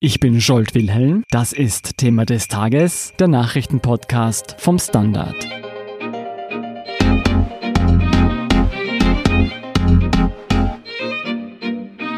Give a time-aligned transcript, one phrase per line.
[0.00, 1.24] Ich bin Scholt Wilhelm.
[1.32, 5.34] Das ist Thema des Tages, der Nachrichtenpodcast vom Standard.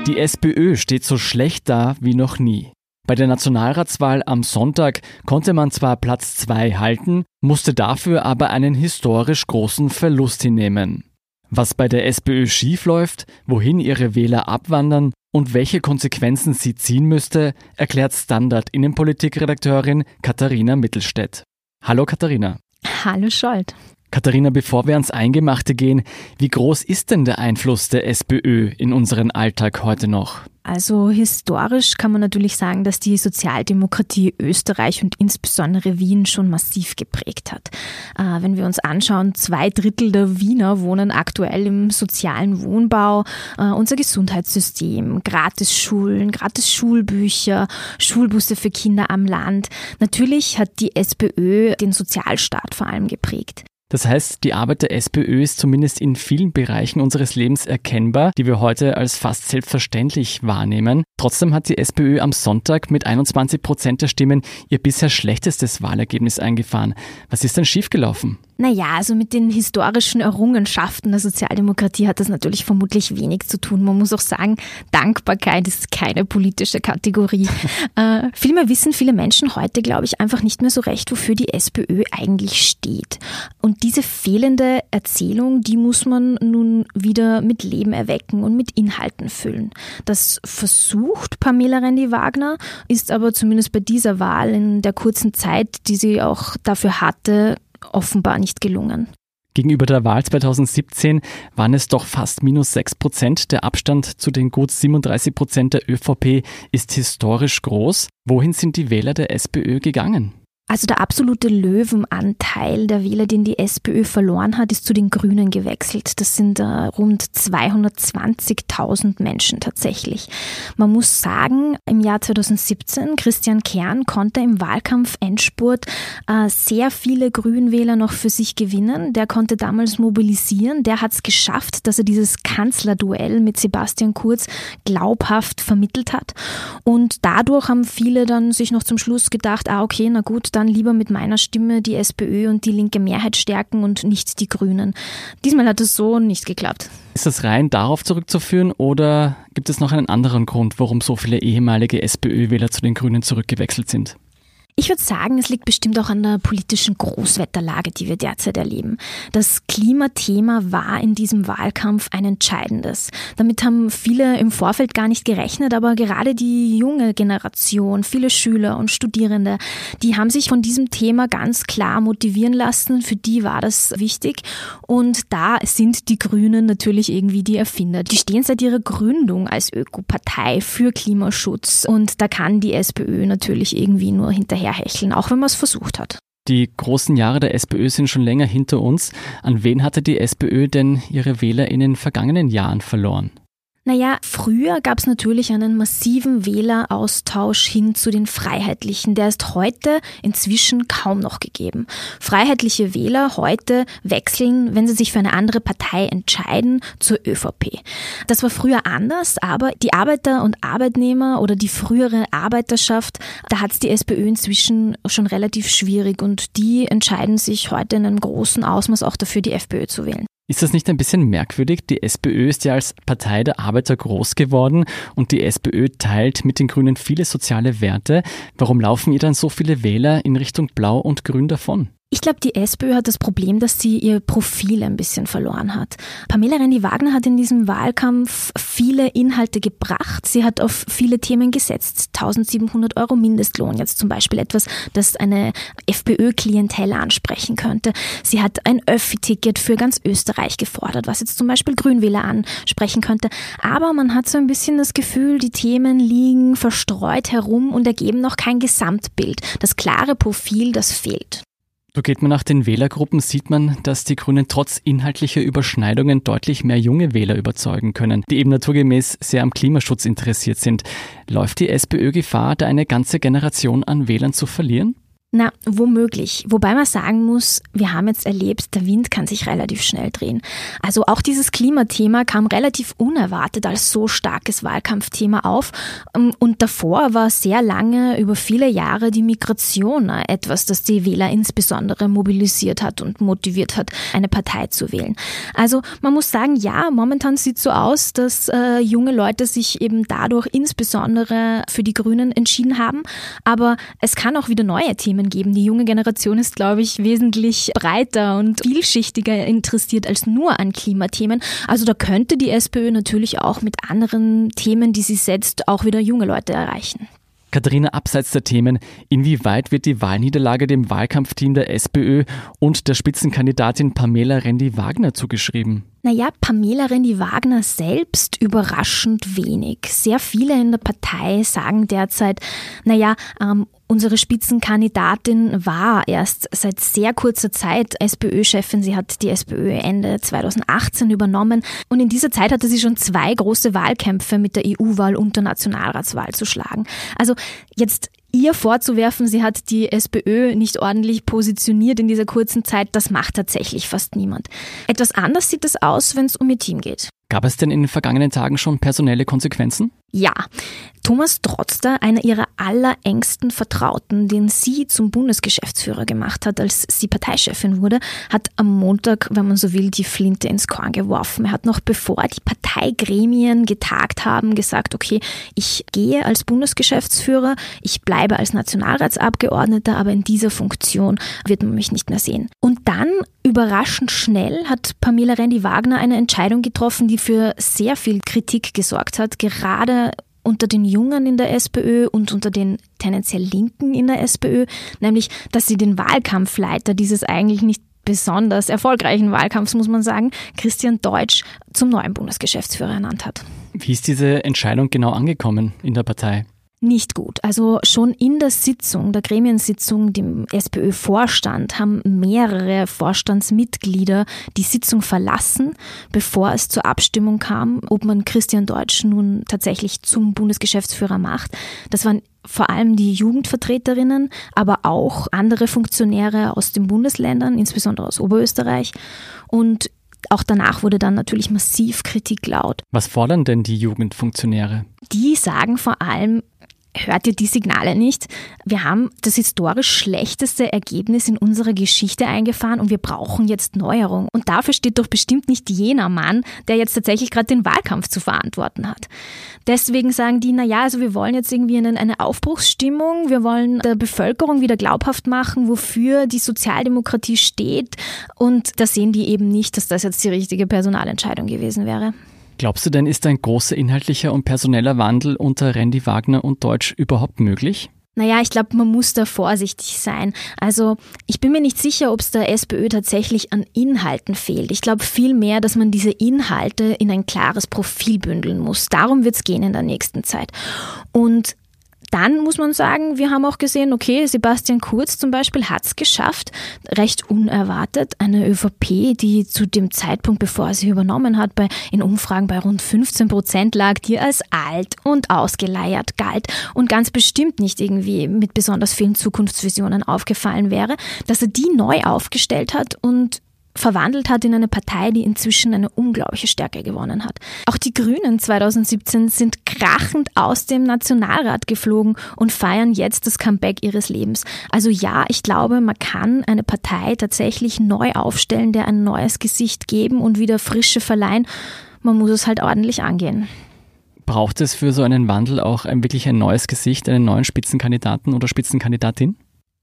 [0.07, 2.71] Die SPÖ steht so schlecht da wie noch nie.
[3.07, 8.75] Bei der Nationalratswahl am Sonntag konnte man zwar Platz 2 halten, musste dafür aber einen
[8.75, 11.05] historisch großen Verlust hinnehmen.
[11.49, 17.55] Was bei der SPÖ schiefläuft, wohin ihre Wähler abwandern und welche Konsequenzen sie ziehen müsste,
[17.77, 21.45] erklärt Standard-Innenpolitikredakteurin Katharina Mittelstädt.
[21.83, 22.59] Hallo Katharina.
[23.05, 23.75] Hallo Scholt.
[24.11, 26.03] Katharina, bevor wir ans Eingemachte gehen,
[26.39, 30.41] wie groß ist denn der Einfluss der SPÖ in unseren Alltag heute noch?
[30.71, 36.95] Also historisch kann man natürlich sagen, dass die Sozialdemokratie Österreich und insbesondere Wien schon massiv
[36.95, 37.71] geprägt hat.
[38.17, 43.25] Äh, wenn wir uns anschauen, zwei Drittel der Wiener wohnen aktuell im sozialen Wohnbau,
[43.59, 47.67] äh, unser Gesundheitssystem, gratis Schulen, gratis Schulbücher,
[47.99, 49.71] Schulbusse für Kinder am Land.
[49.99, 53.65] Natürlich hat die SPÖ den Sozialstaat vor allem geprägt.
[53.91, 58.47] Das heißt, die Arbeit der SPÖ ist zumindest in vielen Bereichen unseres Lebens erkennbar, die
[58.47, 61.03] wir heute als fast selbstverständlich wahrnehmen.
[61.17, 66.39] Trotzdem hat die SPÖ am Sonntag mit 21 Prozent der Stimmen ihr bisher schlechtestes Wahlergebnis
[66.39, 66.95] eingefahren.
[67.31, 68.39] Was ist denn schiefgelaufen?
[68.61, 73.83] Naja, also mit den historischen Errungenschaften der Sozialdemokratie hat das natürlich vermutlich wenig zu tun.
[73.83, 74.57] Man muss auch sagen,
[74.91, 77.49] Dankbarkeit ist keine politische Kategorie.
[77.97, 81.55] äh, vielmehr wissen viele Menschen heute, glaube ich, einfach nicht mehr so recht, wofür die
[81.55, 83.19] SPÖ eigentlich steht.
[83.63, 89.31] Und diese fehlende Erzählung, die muss man nun wieder mit Leben erwecken und mit Inhalten
[89.31, 89.71] füllen.
[90.05, 92.59] Das versucht Pamela Rendi-Wagner,
[92.89, 97.57] ist aber zumindest bei dieser Wahl in der kurzen Zeit, die sie auch dafür hatte,
[97.93, 99.09] offenbar nicht gelungen.
[99.55, 101.21] Gegenüber der Wahl 2017
[101.57, 103.51] waren es doch fast minus 6 Prozent.
[103.51, 108.09] Der Abstand zu den gut 37 Prozent der ÖVP ist historisch groß.
[108.29, 110.40] Wohin sind die Wähler der SPÖ gegangen?
[110.71, 115.51] Also der absolute Löwenanteil der Wähler, den die SPÖ verloren hat, ist zu den Grünen
[115.51, 116.21] gewechselt.
[116.21, 120.29] Das sind äh, rund 220.000 Menschen tatsächlich.
[120.77, 125.87] Man muss sagen, im Jahr 2017, Christian Kern konnte im Wahlkampf Endspurt
[126.29, 129.13] äh, sehr viele Grünwähler noch für sich gewinnen.
[129.13, 130.85] Der konnte damals mobilisieren.
[130.85, 134.47] Der hat es geschafft, dass er dieses Kanzlerduell mit Sebastian Kurz
[134.85, 136.33] glaubhaft vermittelt hat.
[136.85, 140.69] Und dadurch haben viele dann sich noch zum Schluss gedacht, ah okay, na gut, dann
[140.69, 144.95] lieber mit meiner Stimme die SPÖ und die linke Mehrheit stärken und nicht die Grünen.
[145.45, 146.91] Diesmal hat es so nicht geklappt.
[147.15, 151.41] Ist das rein darauf zurückzuführen oder gibt es noch einen anderen Grund, warum so viele
[151.41, 154.17] ehemalige SPÖ-Wähler zu den Grünen zurückgewechselt sind?
[154.77, 158.97] Ich würde sagen, es liegt bestimmt auch an der politischen Großwetterlage, die wir derzeit erleben.
[159.33, 163.11] Das Klimathema war in diesem Wahlkampf ein entscheidendes.
[163.37, 168.79] Damit haben viele im Vorfeld gar nicht gerechnet, aber gerade die junge Generation, viele Schüler
[168.79, 169.59] und Studierende,
[170.03, 173.03] die haben sich von diesem Thema ganz klar motivieren lassen.
[173.03, 174.43] Für die war das wichtig.
[174.87, 178.03] Und da sind die Grünen natürlich irgendwie die Erfinder.
[178.03, 181.85] Die stehen seit ihrer Gründung als Ökopartei für Klimaschutz.
[181.85, 185.99] Und da kann die SPÖ natürlich irgendwie nur hinterher herhecheln, auch wenn man es versucht
[185.99, 186.19] hat.
[186.49, 189.13] Die großen Jahre der SPÖ sind schon länger hinter uns.
[189.43, 193.31] An wen hatte die SPÖ denn ihre Wähler in den vergangenen Jahren verloren?
[193.91, 199.17] Naja, früher gab es natürlich einen massiven Wähleraustausch hin zu den Freiheitlichen.
[199.17, 201.89] Der ist heute inzwischen kaum noch gegeben.
[202.21, 207.81] Freiheitliche Wähler heute wechseln, wenn sie sich für eine andere Partei entscheiden, zur ÖVP.
[208.29, 213.19] Das war früher anders, aber die Arbeiter und Arbeitnehmer oder die frühere Arbeiterschaft,
[213.49, 218.07] da hat es die SPÖ inzwischen schon relativ schwierig und die entscheiden sich heute in
[218.07, 220.30] einem großen Ausmaß auch dafür, die FPÖ zu wählen.
[220.51, 221.87] Ist das nicht ein bisschen merkwürdig?
[221.89, 224.85] Die SPÖ ist ja als Partei der Arbeiter groß geworden
[225.15, 228.25] und die SPÖ teilt mit den Grünen viele soziale Werte.
[228.59, 231.91] Warum laufen ihr dann so viele Wähler in Richtung Blau und Grün davon?
[232.13, 235.95] Ich glaube, die SPÖ hat das Problem, dass sie ihr Profil ein bisschen verloren hat.
[236.29, 238.51] Pamela Rendi-Wagner hat in diesem Wahlkampf
[238.81, 240.27] viele Inhalte gebracht.
[240.27, 242.09] Sie hat auf viele Themen gesetzt.
[242.15, 245.53] 1700 Euro Mindestlohn jetzt zum Beispiel etwas, das eine
[245.85, 247.93] FPÖ-Klientel ansprechen könnte.
[248.23, 253.29] Sie hat ein Öffi-Ticket für ganz Österreich gefordert, was jetzt zum Beispiel Grünwähler ansprechen könnte.
[253.61, 258.23] Aber man hat so ein bisschen das Gefühl, die Themen liegen verstreut herum und ergeben
[258.23, 259.43] noch kein Gesamtbild.
[259.61, 261.43] Das klare Profil, das fehlt.
[261.93, 266.63] So geht man nach den Wählergruppen, sieht man, dass die Grünen trotz inhaltlicher Überschneidungen deutlich
[266.63, 270.85] mehr junge Wähler überzeugen können, die eben naturgemäß sehr am Klimaschutz interessiert sind.
[271.29, 274.95] Läuft die SPÖ Gefahr, da eine ganze Generation an Wählern zu verlieren?
[275.33, 276.45] Na, womöglich.
[276.49, 280.43] Wobei man sagen muss, wir haben jetzt erlebt, der Wind kann sich relativ schnell drehen.
[280.83, 285.71] Also auch dieses Klimathema kam relativ unerwartet als so starkes Wahlkampfthema auf.
[286.17, 291.31] Ähm, und davor war sehr lange, über viele Jahre, die Migration etwas, das die Wähler
[291.31, 295.15] insbesondere mobilisiert hat und motiviert hat, eine Partei zu wählen.
[295.55, 299.81] Also man muss sagen, ja, momentan sieht es so aus, dass äh, junge Leute sich
[299.81, 303.05] eben dadurch insbesondere für die Grünen entschieden haben.
[303.45, 305.55] Aber es kann auch wieder neue Themen Themen geben.
[305.55, 311.43] Die junge Generation ist, glaube ich, wesentlich breiter und vielschichtiger interessiert als nur an Klimathemen.
[311.67, 316.01] Also da könnte die SPÖ natürlich auch mit anderen Themen, die sie setzt, auch wieder
[316.01, 317.09] junge Leute erreichen.
[317.51, 318.79] Katharina, abseits der Themen,
[319.09, 322.23] inwieweit wird die Wahlniederlage dem Wahlkampfteam der SPÖ
[322.61, 325.90] und der Spitzenkandidatin Pamela Rendi-Wagner zugeschrieben?
[326.03, 329.81] Naja, Pamela Rendi-Wagner selbst überraschend wenig.
[329.89, 332.41] Sehr viele in der Partei sagen derzeit,
[332.85, 338.83] naja, ähm, unsere Spitzenkandidatin war erst seit sehr kurzer Zeit SPÖ-Chefin.
[338.83, 343.35] Sie hat die SPÖ Ende 2018 übernommen und in dieser Zeit hatte sie schon zwei
[343.35, 346.85] große Wahlkämpfe mit der EU-Wahl und der Nationalratswahl zu schlagen.
[347.19, 347.35] Also
[347.77, 353.11] jetzt ihr vorzuwerfen, sie hat die SPÖ nicht ordentlich positioniert in dieser kurzen Zeit, das
[353.11, 354.49] macht tatsächlich fast niemand.
[354.87, 357.09] Etwas anders sieht es aus, wenn es um ihr Team geht.
[357.31, 359.93] Gab es denn in den vergangenen Tagen schon personelle Konsequenzen?
[360.13, 360.33] Ja,
[361.05, 367.81] Thomas Trotzter, einer ihrer allerengsten Vertrauten, den sie zum Bundesgeschäftsführer gemacht hat, als sie Parteichefin
[367.81, 368.01] wurde,
[368.31, 371.45] hat am Montag, wenn man so will, die Flinte ins Korn geworfen.
[371.45, 375.21] Er hat noch bevor die Parteigremien getagt haben, gesagt, okay,
[375.55, 381.93] ich gehe als Bundesgeschäftsführer, ich bleibe als Nationalratsabgeordneter, aber in dieser Funktion wird man mich
[381.93, 382.51] nicht mehr sehen.
[382.61, 383.09] Und dann
[383.43, 389.39] Überraschend schnell hat Pamela Rendi-Wagner eine Entscheidung getroffen, die für sehr viel Kritik gesorgt hat,
[389.39, 390.11] gerade
[390.43, 394.67] unter den Jungen in der SPÖ und unter den tendenziell Linken in der SPÖ,
[395.01, 401.01] nämlich, dass sie den Wahlkampfleiter dieses eigentlich nicht besonders erfolgreichen Wahlkampfs, muss man sagen, Christian
[401.01, 403.45] Deutsch zum neuen Bundesgeschäftsführer ernannt hat.
[403.73, 406.45] Wie ist diese Entscheidung genau angekommen in der Partei?
[406.81, 407.39] Nicht gut.
[407.43, 414.25] Also schon in der Sitzung, der Gremiensitzung, dem SPÖ-Vorstand, haben mehrere Vorstandsmitglieder
[414.57, 415.75] die Sitzung verlassen,
[416.11, 421.57] bevor es zur Abstimmung kam, ob man Christian Deutsch nun tatsächlich zum Bundesgeschäftsführer macht.
[421.91, 428.19] Das waren vor allem die Jugendvertreterinnen, aber auch andere Funktionäre aus den Bundesländern, insbesondere aus
[428.19, 428.93] Oberösterreich.
[429.49, 429.91] Und
[430.29, 432.83] auch danach wurde dann natürlich massiv Kritik laut.
[432.91, 434.85] Was fordern denn die Jugendfunktionäre?
[435.13, 436.43] Die sagen vor allem,
[436.97, 438.27] Hört ihr die Signale nicht?
[438.65, 444.29] Wir haben das historisch schlechteste Ergebnis in unserer Geschichte eingefahren und wir brauchen jetzt Neuerung.
[444.33, 448.19] Und dafür steht doch bestimmt nicht jener Mann, der jetzt tatsächlich gerade den Wahlkampf zu
[448.19, 449.07] verantworten hat.
[449.69, 453.79] Deswegen sagen die, na ja, also wir wollen jetzt irgendwie eine, eine Aufbruchsstimmung, wir wollen
[453.79, 457.97] der Bevölkerung wieder glaubhaft machen, wofür die Sozialdemokratie steht.
[458.35, 462.15] Und da sehen die eben nicht, dass das jetzt die richtige Personalentscheidung gewesen wäre.
[462.61, 466.93] Glaubst du denn, ist ein großer inhaltlicher und personeller Wandel unter Randy Wagner und Deutsch
[466.99, 467.89] überhaupt möglich?
[468.17, 470.35] Naja, ich glaube, man muss da vorsichtig sein.
[470.61, 474.73] Also ich bin mir nicht sicher, ob es der SPÖ tatsächlich an Inhalten fehlt.
[474.73, 478.91] Ich glaube vielmehr, dass man diese Inhalte in ein klares Profil bündeln muss.
[478.91, 480.53] Darum wird es gehen in der nächsten Zeit.
[481.13, 481.57] Und
[482.11, 485.97] dann muss man sagen, wir haben auch gesehen, okay, Sebastian Kurz zum Beispiel hat es
[485.97, 486.51] geschafft,
[486.89, 492.03] recht unerwartet, eine ÖVP, die zu dem Zeitpunkt, bevor er sie übernommen hat, bei, in
[492.03, 497.61] Umfragen bei rund 15 Prozent lag, die als alt und ausgeleiert galt und ganz bestimmt
[497.61, 500.97] nicht irgendwie mit besonders vielen Zukunftsvisionen aufgefallen wäre,
[501.27, 503.41] dass er die neu aufgestellt hat und
[503.75, 507.39] verwandelt hat in eine Partei, die inzwischen eine unglaubliche Stärke gewonnen hat.
[507.67, 513.83] Auch die Grünen 2017 sind krachend aus dem Nationalrat geflogen und feiern jetzt das Comeback
[513.83, 514.45] ihres Lebens.
[514.71, 519.89] Also ja, ich glaube, man kann eine Partei tatsächlich neu aufstellen, der ein neues Gesicht
[519.89, 521.47] geben und wieder Frische verleihen.
[522.03, 523.49] Man muss es halt ordentlich angehen.
[524.27, 528.33] Braucht es für so einen Wandel auch ein, wirklich ein neues Gesicht, einen neuen Spitzenkandidaten
[528.33, 529.37] oder Spitzenkandidatin?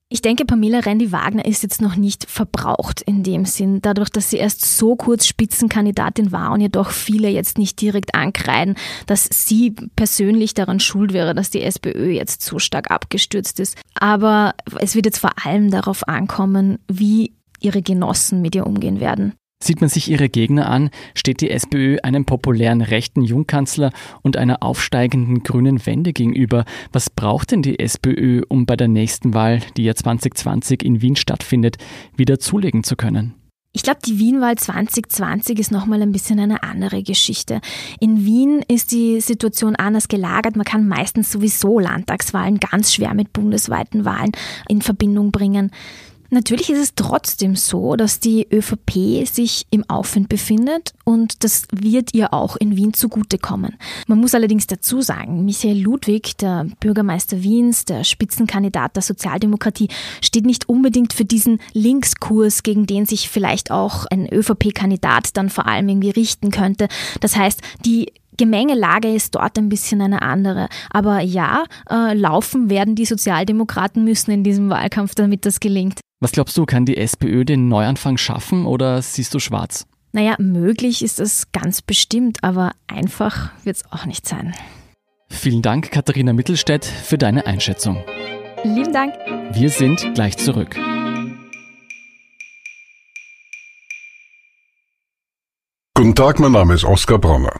[0.10, 4.38] Ich denke, Pamela Rendi-Wagner ist jetzt noch nicht verbraucht in dem Sinn, dadurch, dass sie
[4.38, 10.54] erst so kurz Spitzenkandidatin war und jedoch viele jetzt nicht direkt ankreiden, dass sie persönlich
[10.54, 13.78] daran schuld wäre, dass die SPÖ jetzt so stark abgestürzt ist.
[13.96, 19.34] Aber es wird jetzt vor allem darauf ankommen, wie ihre Genossen mit ihr umgehen werden.
[19.64, 24.62] Sieht man sich ihre Gegner an, steht die SPÖ einem populären rechten Jungkanzler und einer
[24.62, 26.64] aufsteigenden grünen Wende gegenüber.
[26.92, 31.16] Was braucht denn die SPÖ, um bei der nächsten Wahl, die ja 2020 in Wien
[31.16, 31.78] stattfindet,
[32.16, 33.34] wieder zulegen zu können?
[33.74, 37.62] Ich glaube, die Wienwahl 2020 ist nochmal ein bisschen eine andere Geschichte.
[38.00, 40.56] In Wien ist die Situation anders gelagert.
[40.56, 44.32] Man kann meistens sowieso Landtagswahlen ganz schwer mit bundesweiten Wahlen
[44.68, 45.72] in Verbindung bringen.
[46.30, 52.14] Natürlich ist es trotzdem so, dass die ÖVP sich im Aufwind befindet und das wird
[52.14, 53.76] ihr auch in Wien zugutekommen.
[54.08, 59.88] Man muss allerdings dazu sagen, Michael Ludwig, der Bürgermeister Wiens, der Spitzenkandidat der Sozialdemokratie,
[60.22, 65.66] steht nicht unbedingt für diesen Linkskurs, gegen den sich vielleicht auch ein ÖVP-Kandidat dann vor
[65.68, 66.88] allem irgendwie richten könnte.
[67.22, 70.70] Das heißt, die Gemengelage ist dort ein bisschen eine andere.
[70.90, 76.00] Aber ja, äh, laufen werden die Sozialdemokraten müssen in diesem Wahlkampf, damit das gelingt.
[76.20, 79.86] Was glaubst du, kann die SPÖ den Neuanfang schaffen oder siehst du schwarz?
[80.14, 84.54] Naja, möglich ist es ganz bestimmt, aber einfach wird es auch nicht sein.
[85.30, 88.04] Vielen Dank, Katharina Mittelstädt, für deine Einschätzung.
[88.64, 89.14] Lieben Dank.
[89.52, 90.76] Wir sind gleich zurück.
[95.94, 97.60] Guten Tag, mein Name ist Oskar Bronner.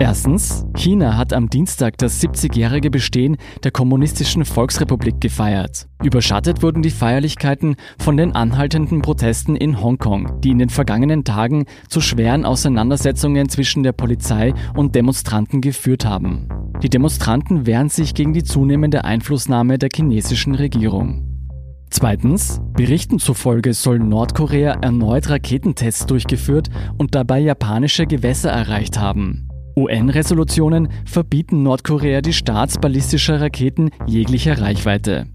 [0.00, 5.88] Erstens, China hat am Dienstag das 70-jährige Bestehen der Kommunistischen Volksrepublik gefeiert.
[6.04, 11.64] Überschattet wurden die Feierlichkeiten von den anhaltenden Protesten in Hongkong, die in den vergangenen Tagen
[11.88, 16.48] zu schweren Auseinandersetzungen zwischen der Polizei und Demonstranten geführt haben.
[16.80, 21.24] Die Demonstranten wehren sich gegen die zunehmende Einflussnahme der chinesischen Regierung.
[21.90, 29.47] Zweitens, Berichten zufolge soll Nordkorea erneut Raketentests durchgeführt und dabei japanische Gewässer erreicht haben.
[29.78, 35.26] UN-Resolutionen verbieten Nordkorea die Starts ballistischer Raketen jeglicher Reichweite.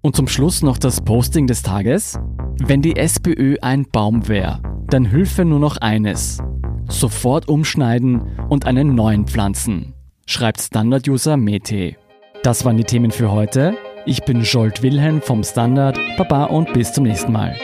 [0.00, 2.18] Und zum Schluss noch das Posting des Tages.
[2.58, 6.38] Wenn die SPÖ ein Baum wäre, dann hülfe nur noch eines.
[6.88, 9.94] Sofort umschneiden und einen neuen pflanzen,
[10.26, 11.96] schreibt Standard-User Mete.
[12.42, 13.74] Das waren die Themen für heute.
[14.06, 15.98] Ich bin Jolt Wilhelm vom Standard.
[16.16, 17.56] Baba und bis zum nächsten Mal.